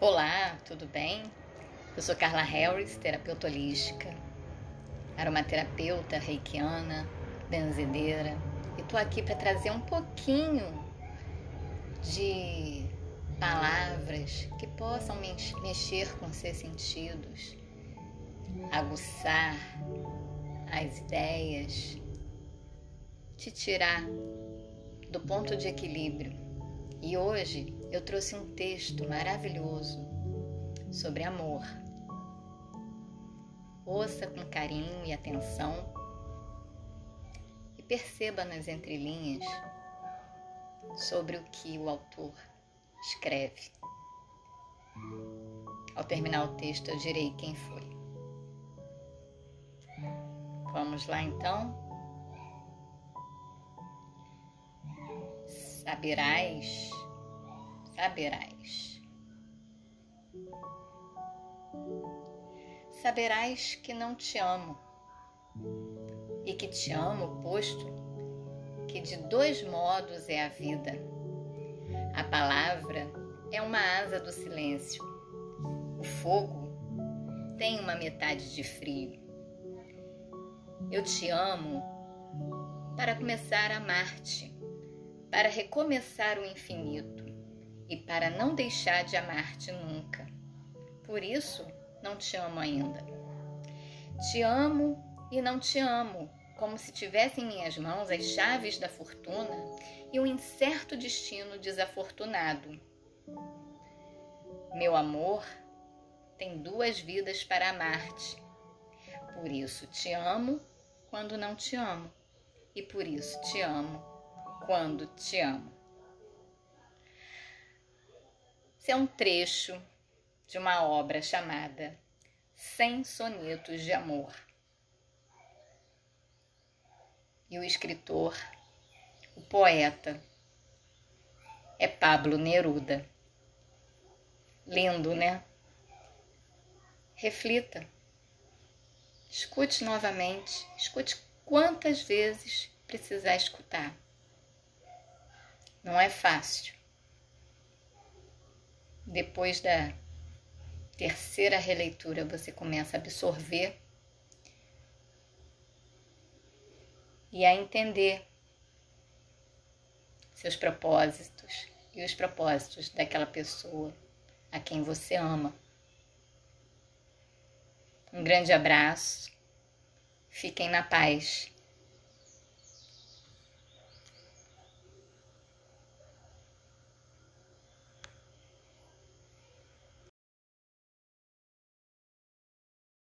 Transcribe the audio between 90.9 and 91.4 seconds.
Por